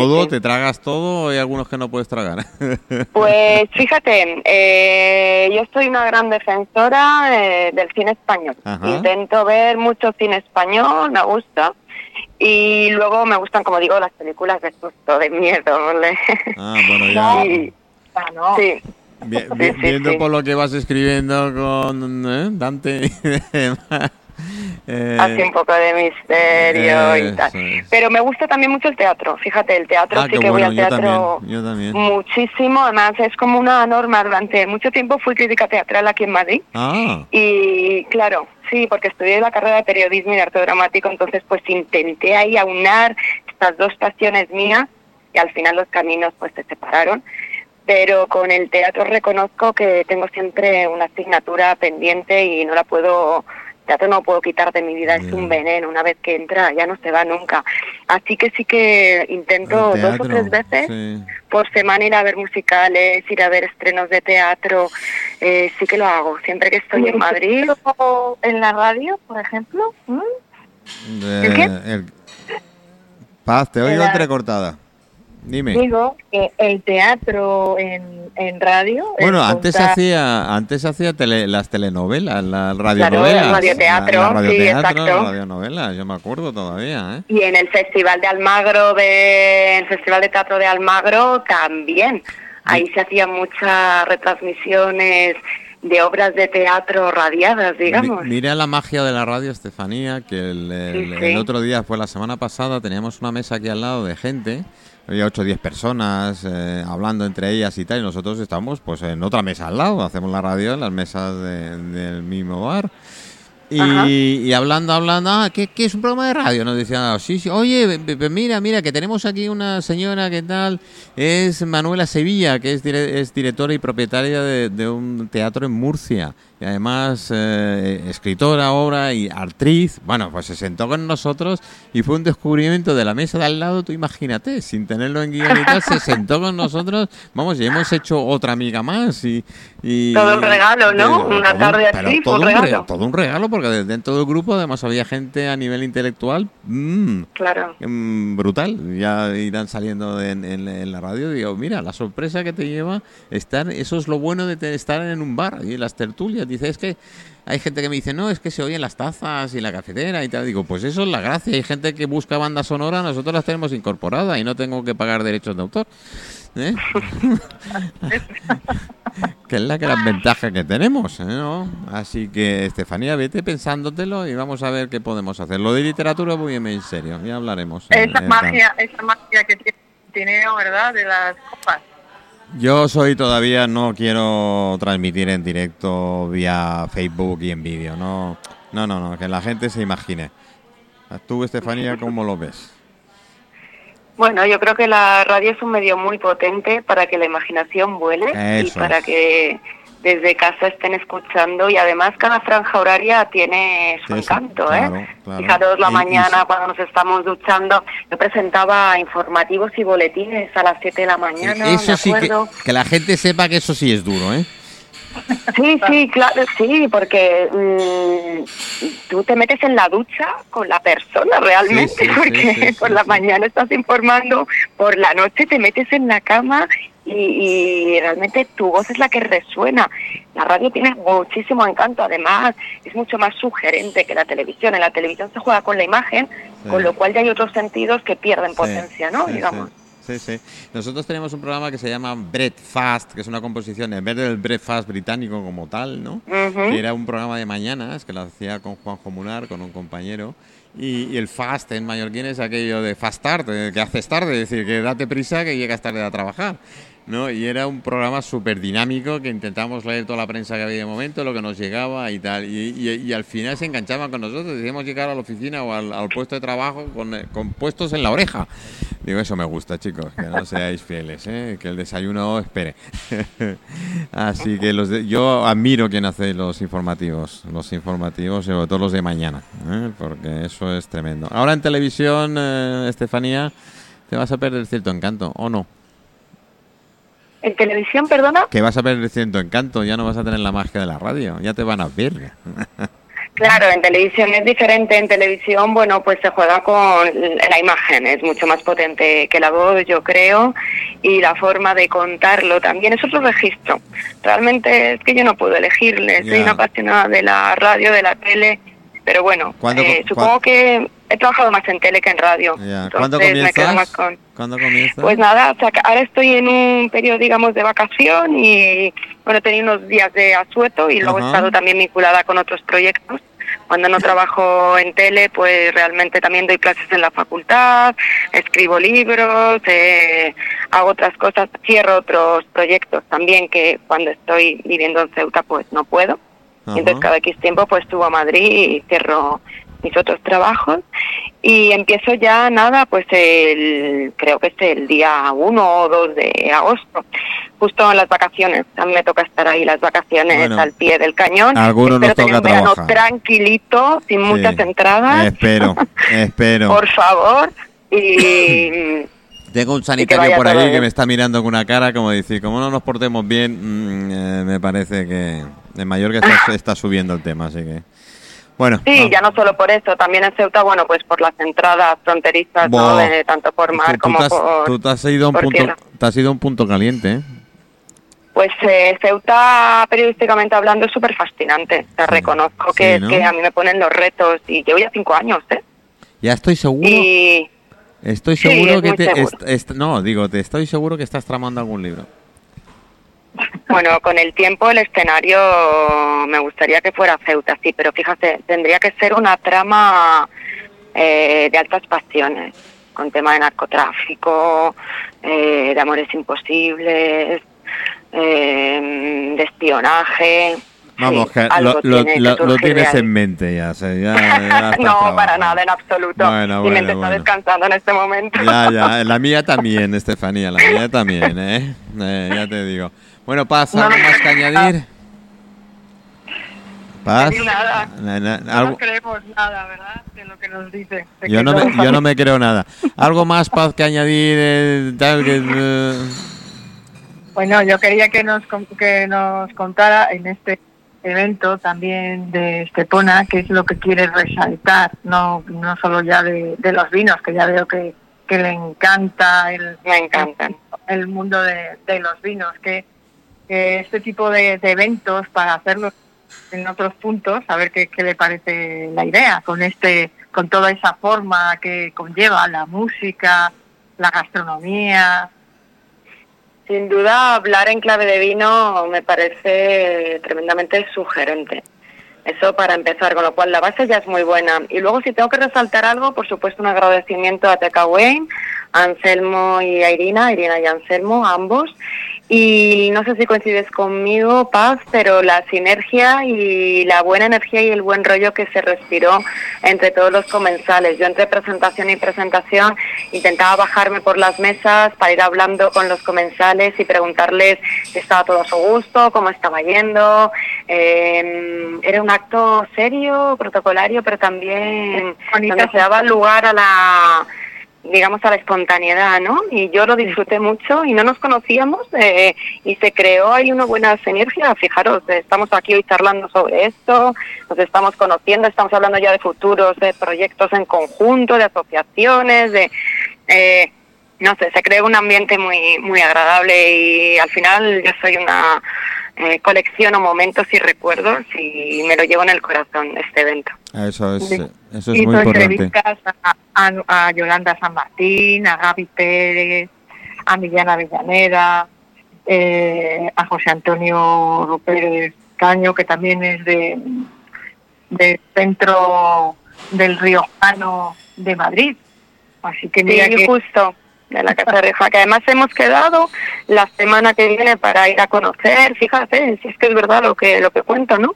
[0.00, 0.22] ¿Todo?
[0.24, 0.28] sí.
[0.30, 2.44] ¿Te tragas todo o hay algunos que no puedes tragar?
[3.12, 8.56] Pues fíjate, eh, yo soy una gran defensora eh, del cine español.
[8.64, 8.88] Ajá.
[8.88, 11.72] Intento ver mucho cine español, me gusta.
[12.38, 15.62] Y luego me gustan, como digo, las películas de susto, de miedo.
[15.86, 16.18] ¿vale?
[16.58, 17.42] ah, bueno, ya.
[17.44, 17.72] Sí,
[18.14, 18.56] Ah, no.
[18.56, 18.74] sí.
[19.24, 20.16] Vi- Sí, vi- sí, viendo sí.
[20.18, 22.48] por lo que vas escribiendo con ¿eh?
[22.52, 24.10] Dante y demás,
[24.86, 27.50] eh, Hace un poco de misterio y tal.
[27.54, 27.88] es.
[27.90, 29.36] Pero me gusta también mucho el teatro.
[29.38, 31.92] Fíjate, el teatro ah, sí que voy al yo teatro también, yo también.
[31.92, 32.82] muchísimo.
[32.82, 34.22] Además, es como una norma.
[34.24, 36.62] Durante mucho tiempo fui crítica teatral aquí en Madrid.
[36.74, 41.42] Ah, Y claro, sí, porque estudié la carrera de periodismo y de arte dramático, entonces
[41.48, 43.16] pues intenté ahí aunar
[43.48, 44.86] estas dos pasiones mías
[45.34, 47.22] y al final los caminos pues se separaron.
[47.84, 53.44] Pero con el teatro reconozco que tengo siempre una asignatura pendiente y no la puedo,
[53.92, 56.72] teatro no lo puedo quitar de mi vida, es un veneno, una vez que entra
[56.72, 57.64] ya no se va nunca.
[58.08, 61.22] Así que sí que intento dos o tres veces sí.
[61.50, 64.90] por semana ir a ver musicales, ir a ver estrenos de teatro,
[65.40, 66.38] eh, sí que lo hago.
[66.40, 69.94] Siempre que estoy en Madrid, O en la radio, por ejemplo.
[70.06, 70.20] ¿Mm?
[71.22, 71.62] Eh, qué?
[71.92, 72.06] el-
[73.44, 74.78] Paz, te oigo entrecortada.
[75.44, 75.72] Dime.
[75.72, 79.04] Digo que el teatro en, en radio.
[79.20, 83.46] Bueno, antes contar- hacía, antes hacía tele- las telenovelas, las radionovelas.
[83.46, 85.04] el radioteatro, la, la sí, radioteatro, exacto.
[85.06, 87.22] las radionovelas, yo me acuerdo todavía, ¿eh?
[87.28, 92.22] y en el Festival de Almagro, de, el Festival de Teatro de Almagro también.
[92.64, 95.34] Ahí se hacían muchas retransmisiones
[95.82, 98.22] de obras de teatro radiadas, digamos.
[98.24, 101.24] Mi- Mira la magia de la radio, Estefanía, que el, el- Sí, sí.
[101.32, 104.64] el otro día, fue la semana pasada, teníamos una mesa aquí al lado de gente,
[105.08, 109.02] había 8 o 10 personas eh, hablando entre ellas y tal, y nosotros estamos pues
[109.02, 112.88] en otra mesa al lado, hacemos la radio en las mesas de- del mismo bar.
[114.08, 116.64] Y, y hablando, hablando, ah, ¿qué, qué es un programa de radio?
[116.64, 117.98] Nos decían, ah, sí, sí, oye,
[118.30, 120.80] mira, mira, que tenemos aquí una señora que tal,
[121.16, 125.72] es Manuela Sevilla, que es, dire- es directora y propietaria de, de un teatro en
[125.72, 130.00] Murcia, y además eh, escritora, obra y actriz.
[130.06, 131.60] Bueno, pues se sentó con nosotros
[131.92, 135.32] y fue un descubrimiento de la mesa de al lado, tú imagínate, sin tenerlo en
[135.32, 139.44] guion y tal, se sentó con nosotros, vamos, y hemos hecho otra amiga más y...
[139.82, 141.26] y- Todo un regalo, ¿no?
[141.26, 142.64] Una todo- tarde pero así, todo un regalo.
[142.66, 146.48] rega- todo un regalo, porque de- dentro del grupo además había gente a nivel intelectual
[146.64, 147.74] mm, Claro.
[147.80, 148.96] mm, brutal.
[148.96, 151.30] Ya irán saliendo en, en- en la radio.
[151.30, 155.20] Digo, mira, la sorpresa que te lleva estar, eso es lo bueno de estar en
[155.22, 156.46] un bar y en las tertulias.
[156.52, 156.96] Dice, es que
[157.44, 160.22] hay gente que me dice, no, es que se oyen las tazas y la cafetera
[160.22, 160.46] y tal.
[160.46, 161.54] Digo, pues eso es la gracia.
[161.54, 165.24] Hay gente que busca banda sonora, nosotros las tenemos incorporadas y no tengo que pagar
[165.24, 165.86] derechos de autor.
[166.56, 166.74] ¿eh?
[169.48, 171.24] que es la gran ventaja que tenemos, ¿eh?
[171.24, 171.70] ¿no?
[171.90, 175.60] Así que, Estefanía, vete pensándotelo y vamos a ver qué podemos hacer.
[175.60, 177.86] Lo de literatura muy en serio, ya hablaremos.
[177.90, 179.74] Esa magia, esa magia que
[180.12, 180.94] tiene, ¿verdad?
[180.94, 181.80] De las copas.
[182.58, 188.36] Yo soy todavía, no quiero transmitir en directo vía Facebook y en vídeo, no,
[188.72, 190.30] no, no, no, que la gente se imagine.
[191.26, 192.74] Tú, Estefanía, ¿cómo lo ves?
[194.16, 197.98] Bueno, yo creo que la radio es un medio muy potente para que la imaginación
[197.98, 199.58] vuele y para que
[200.02, 205.08] desde casa estén escuchando y además cada franja horaria tiene su encanto, ¿eh?
[205.38, 211.02] Fijaros la mañana cuando nos estamos duchando, yo presentaba informativos y boletines a las 7
[211.02, 212.30] de la mañana, Eso sí, que,
[212.64, 214.44] que la gente sepa que eso sí es duro, ¿eh?
[215.56, 218.44] Sí, sí, claro, sí, porque mm,
[219.08, 223.70] tú te metes en la ducha con la persona realmente, porque por la mañana estás
[223.70, 224.46] informando,
[224.76, 226.68] por la noche te metes en la cama
[227.04, 229.90] y, realmente tu voz es la que resuena.
[230.34, 234.74] La radio tiene muchísimo encanto, además es mucho más sugerente que la televisión.
[234.74, 236.28] En la televisión se juega con la imagen,
[236.68, 239.26] con lo cual ya hay otros sentidos que pierden potencia, ¿no?
[239.26, 239.70] Digamos.
[240.06, 240.38] Sí, sí.
[240.74, 244.36] Nosotros tenemos un programa que se llama Breakfast, que es una composición, en vez del
[244.36, 246.20] Breakfast británico como tal, ¿no?
[246.26, 250.34] Que era un programa de mañanas que lo hacía con Juanjo Munar, con un compañero.
[250.76, 254.66] Y, el fast en mallorquín es aquello de fast tarde, que haces tarde, es decir,
[254.66, 256.56] que date prisa que llegas tarde a trabajar.
[257.12, 257.30] ¿No?
[257.30, 260.86] Y era un programa súper dinámico que intentamos leer toda la prensa que había de
[260.86, 262.44] momento, lo que nos llegaba y tal.
[262.46, 266.34] Y, al final se enganchaban con nosotros, decíamos llegar a la oficina o al, puesto
[266.34, 268.48] de trabajo con, con, puestos en la oreja.
[269.04, 271.58] Digo, eso me gusta, chicos, que no seáis fieles, ¿eh?
[271.60, 272.74] que el desayuno espere.
[274.12, 279.02] Así que los yo admiro quien hace los informativos, los informativos, sobre todo los de
[279.02, 279.90] mañana, ¿eh?
[279.98, 281.28] porque eso es tremendo.
[281.30, 283.52] Ahora en televisión, eh, Estefanía,
[284.08, 285.66] te vas a perder cierto encanto, ¿o no?
[287.42, 288.46] ¿En televisión, perdona?
[288.50, 290.98] Que vas a perder cierto encanto, ya no vas a tener la magia de la
[290.98, 292.12] radio, ya te van a ver.
[293.34, 294.96] Claro, en televisión es diferente.
[294.96, 299.50] En televisión, bueno, pues se juega con la imagen, es mucho más potente que la
[299.50, 300.54] voz, yo creo,
[301.00, 303.80] y la forma de contarlo también es otro registro.
[304.22, 308.14] Realmente es que yo no puedo elegirle, soy una apasionada de la radio, de la
[308.16, 308.60] tele,
[309.04, 312.56] pero bueno, eh, supongo que he trabajado más en tele que en radio.
[312.90, 313.92] ¿Cuándo comienzas?
[314.34, 315.02] ¿Cuándo comienzas?
[315.02, 318.92] Pues nada, ahora estoy en un periodo, digamos, de vacación y,
[319.24, 322.62] bueno, he tenido unos días de asueto y luego he estado también vinculada con otros
[322.62, 323.20] proyectos.
[323.68, 327.94] Cuando no trabajo en tele, pues realmente también doy clases en la facultad,
[328.32, 330.34] escribo libros, eh,
[330.70, 335.84] hago otras cosas, cierro otros proyectos también que cuando estoy viviendo en Ceuta, pues no
[335.84, 336.18] puedo.
[336.64, 339.40] Entonces cada X tiempo pues estuvo a Madrid y cierro
[339.82, 340.80] mis otros trabajos.
[341.42, 346.52] Y empiezo ya nada pues el creo que es el día 1 o 2 de
[346.52, 347.04] agosto
[347.58, 348.64] justo en las vacaciones.
[348.76, 351.56] A mí me toca estar ahí las vacaciones al pie del cañón.
[351.56, 355.26] algunos nos toca un verano tranquilito sin muchas entradas.
[355.26, 355.76] Espero
[356.10, 356.68] espero.
[356.68, 357.52] Por favor.
[357.90, 359.06] Y
[359.52, 362.58] Tengo un sanitario por ahí que me está mirando con una cara como decir, como
[362.58, 365.44] no nos portemos bien, mm, eh, me parece que
[365.76, 367.82] en Mallorca está, está subiendo el tema, así que...
[368.58, 371.96] Bueno, sí, ya no solo por eso, también en Ceuta, bueno, pues por las entradas
[372.04, 372.96] fronterizas, ¿no?
[372.96, 376.30] De, tanto por mar como por Tú te has ido un punto, te has ido
[376.30, 377.20] un punto caliente, ¿eh?
[378.32, 381.86] Pues eh, Ceuta, periodísticamente hablando, es súper fascinante.
[381.94, 385.40] Te reconozco que, que a mí me ponen los retos y llevo ya cinco años,
[385.50, 385.62] ¿eh?
[386.22, 386.88] Ya estoy seguro.
[386.88, 387.50] Y...
[388.02, 389.74] Estoy seguro que te...
[389.74, 392.06] no, digo, te estoy seguro que estás tramando algún libro.
[393.68, 395.38] Bueno, con el tiempo el escenario
[396.28, 400.28] me gustaría que fuera Ceuta, sí, pero fíjate, tendría que ser una trama
[400.94, 402.54] eh, de altas pasiones,
[402.92, 404.74] con tema de narcotráfico,
[405.22, 407.40] eh, de amores imposibles,
[408.12, 410.56] eh, de espionaje.
[410.98, 413.72] Vamos, que lo, tienes en mente ya.
[414.78, 416.28] no, para nada, en absoluto.
[416.28, 418.38] Bueno, Mi mente está descansando en este momento.
[418.44, 421.74] Ya, ya, la mía también, Estefanía, la mía también, ¿eh?
[421.98, 422.92] eh ya te digo.
[423.26, 424.84] Bueno, Paz, ¿algo más que añadir?
[427.04, 427.34] Paz.
[427.44, 428.66] Nada.
[428.66, 430.02] No creemos nada, ¿verdad?
[430.14, 431.06] De lo que nos dice.
[431.28, 432.66] Yo no, me, yo no me creo nada.
[432.96, 434.36] ¿Algo más, Paz, que añadir?
[434.38, 435.94] Eh, tal, que, eh?
[437.34, 438.42] Bueno, yo quería que nos,
[438.78, 440.60] que nos contara en este
[441.02, 446.56] evento también de Estepona qué es lo que quiere resaltar, no, no solo ya de,
[446.62, 447.94] los vinos, que ya veo que,
[448.28, 450.56] que le encanta el, Me encantan.
[450.86, 452.84] el, mundo de, de los vinos, que
[453.52, 455.92] este tipo de, eventos para hacerlos
[456.50, 460.94] en otros puntos, a ver qué, le parece la idea, con este, con toda esa
[460.94, 463.52] forma que conlleva la música,
[463.98, 465.28] la gastronomía.
[466.66, 471.62] Sin duda, hablar en clave de vino me parece tremendamente sugerente.
[472.24, 474.62] Eso para empezar, con lo cual la base ya es muy buena.
[474.70, 478.28] Y luego si tengo que resaltar algo, por supuesto un agradecimiento a Teca Wayne,
[478.72, 481.74] Anselmo y a Irina, Irina y Anselmo, ambos,
[482.34, 487.68] y no sé si coincides conmigo, Paz, pero la sinergia y la buena energía y
[487.68, 489.18] el buen rollo que se respiró
[489.62, 490.98] entre todos los comensales.
[490.98, 492.74] Yo entre presentación y presentación
[493.10, 498.24] intentaba bajarme por las mesas para ir hablando con los comensales y preguntarles si estaba
[498.24, 500.32] todo a su gusto, cómo estaba yendo.
[500.68, 507.26] Eh, era un acto serio, protocolario, pero también donde se daba lugar a la
[507.84, 509.40] digamos, a la espontaneidad, ¿no?
[509.50, 513.64] Y yo lo disfruté mucho y no nos conocíamos eh, y se creó ahí una
[513.64, 514.54] buena sinergia.
[514.54, 517.14] Fijaros, estamos aquí hoy charlando sobre esto,
[517.50, 522.70] nos estamos conociendo, estamos hablando ya de futuros, de proyectos en conjunto, de asociaciones, de...
[523.28, 523.72] Eh,
[524.20, 528.62] no sé, se creó un ambiente muy muy agradable y al final yo soy una
[529.16, 533.52] eh, colecciono momentos y recuerdos y me lo llevo en el corazón este evento.
[533.74, 535.70] Eso es, eso es muy importante.
[536.54, 539.70] A, a, Yolanda San Martín, a Gaby Pérez,
[540.26, 541.66] a Millana Villanera,
[542.26, 546.78] eh, a José Antonio Pérez Caño, que también es de
[547.90, 549.36] del centro
[549.70, 551.76] del Riojano de Madrid.
[552.42, 553.74] Así que mira sí, justo
[554.12, 556.08] de la Casa Reja, que además hemos quedado
[556.46, 560.14] la semana que viene para ir a conocer, fíjate, si es que es verdad lo
[560.14, 561.14] que lo que cuento, ¿no?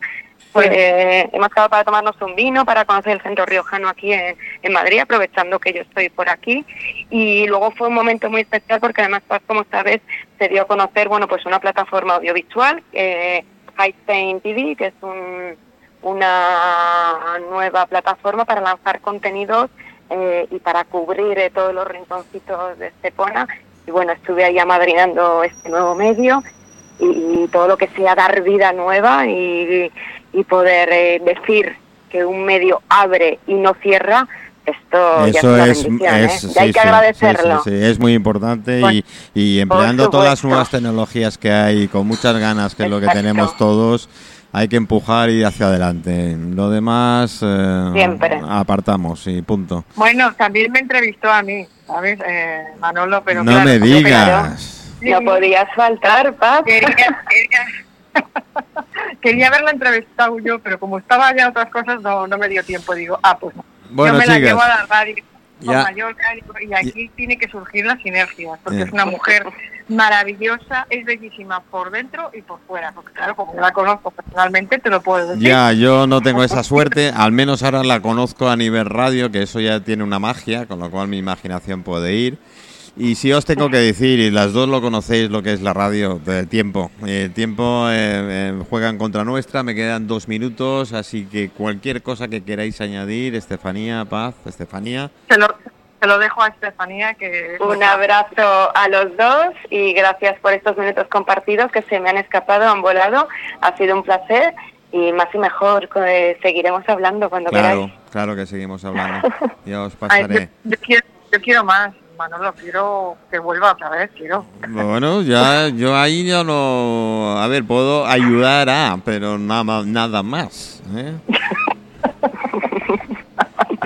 [0.52, 4.72] Pues hemos quedado para tomarnos un vino, para conocer el centro riojano aquí en, en,
[4.72, 6.64] Madrid, aprovechando que yo estoy por aquí.
[7.10, 10.00] Y luego fue un momento muy especial porque además, pues, como sabes,
[10.38, 13.44] se dio a conocer, bueno, pues una plataforma audiovisual, eh,
[13.76, 15.56] High Spain TV, que es un,
[16.00, 19.70] una nueva plataforma para lanzar contenidos
[20.10, 23.46] eh, y para cubrir eh, todos los rinconcitos de Estepona.
[23.86, 26.42] Y bueno, estuve ahí amadrinando este nuevo medio
[26.98, 29.90] y, y todo lo que sea dar vida nueva y,
[30.32, 31.76] y poder eh, decir
[32.10, 34.26] que un medio abre y no cierra,
[34.64, 36.48] esto Eso ya es, es, es ¿eh?
[36.48, 37.62] sí, hay que sí, agradecerlo.
[37.62, 42.06] sí, es muy importante Por- y, y empleando todas las nuevas tecnologías que hay, con
[42.06, 44.08] muchas ganas, que es lo que tenemos todos,
[44.56, 46.34] hay que empujar y hacia adelante.
[46.34, 48.40] Lo demás eh, Siempre.
[48.48, 49.84] apartamos y punto.
[49.96, 52.18] Bueno, también me entrevistó a mí, ¿sabes?
[52.26, 54.96] Eh, Manolo, pero no claro, me digas.
[55.02, 56.62] No podías faltar, Paz.
[56.64, 56.88] Quería,
[57.28, 58.24] quería,
[59.20, 62.94] quería haberla entrevistado yo, pero como estaba ya otras cosas, no, no me dio tiempo.
[62.94, 63.64] Digo, ah, pues no.
[63.90, 65.22] Bueno, yo me la llevo a la radio
[65.64, 65.82] con Ya.
[65.82, 66.22] Mallorca
[66.60, 69.44] y aquí tiene que surgir la sinergia, porque es una mujer
[69.88, 72.92] maravillosa, es bellísima por dentro y por fuera.
[72.92, 75.48] Porque claro, como la conozco personalmente, te lo puedo decir.
[75.48, 79.42] Ya, yo no tengo esa suerte, al menos ahora la conozco a nivel radio, que
[79.42, 82.38] eso ya tiene una magia, con lo cual mi imaginación puede ir.
[82.98, 85.74] Y si os tengo que decir, y las dos lo conocéis, lo que es la
[85.74, 86.90] radio, del tiempo.
[87.06, 87.92] El tiempo eh,
[88.50, 92.80] eh, juega en contra nuestra, me quedan dos minutos, así que cualquier cosa que queráis
[92.80, 95.10] añadir, Estefanía, Paz, Estefanía.
[95.28, 95.46] Se lo,
[96.00, 100.78] se lo dejo a Estefanía, que Un abrazo a los dos y gracias por estos
[100.78, 103.28] minutos compartidos que se me han escapado, han volado.
[103.60, 104.54] Ha sido un placer
[104.90, 107.92] y más y mejor eh, seguiremos hablando cuando Claro, queráis.
[108.10, 109.28] claro que seguimos hablando.
[109.66, 110.48] Ya os Ay, yo, pasaré.
[110.64, 114.44] yo quiero, yo quiero más, Manolo, quiero que vuelva otra vez, quiero.
[114.68, 117.36] Bueno, ya yo ahí ya no...
[117.38, 120.82] A ver, puedo ayudar a, pero nada, nada más.
[120.94, 121.14] ¿eh?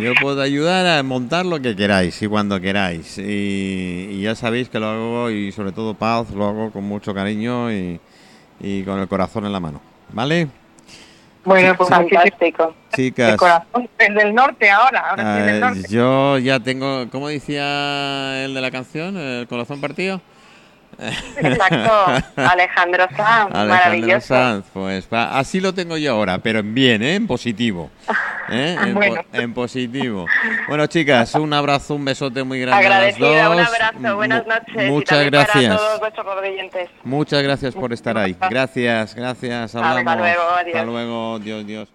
[0.00, 3.18] Yo puedo ayudar a montar lo que queráis y cuando queráis.
[3.18, 7.12] Y, y ya sabéis que lo hago y sobre todo paz, lo hago con mucho
[7.12, 8.00] cariño y,
[8.60, 9.82] y con el corazón en la mano.
[10.12, 10.48] ¿Vale?
[11.44, 12.74] Bueno, pues Fantástico.
[12.94, 13.88] Chicas, corazón.
[13.98, 15.82] Es del norte ahora, ahora sí es del eh, norte.
[15.88, 19.16] yo ya tengo, ¿cómo decía el de la canción?
[19.16, 20.20] ¿El corazón partido?
[20.98, 22.32] Exacto.
[22.36, 24.26] Alejandro Sanz, Alejandro maravilloso.
[24.26, 27.14] Sanz, pues así lo tengo yo ahora, pero en bien, ¿eh?
[27.14, 27.90] en positivo.
[28.50, 28.76] ¿eh?
[28.82, 29.22] En, po- Bueno.
[29.32, 30.26] en positivo.
[30.68, 34.86] Bueno, chicas, un abrazo, un besote muy grande Agradecida, a las un abrazo, buenas noches.
[34.86, 35.76] y Muchas también Para gracias.
[35.76, 36.00] todos.
[37.04, 38.36] Muchas gracias por estar ahí.
[38.50, 39.74] Gracias, gracias.
[39.74, 40.74] Hasta luego, adiós.
[40.74, 41.88] Hasta luego, Dios, Dios.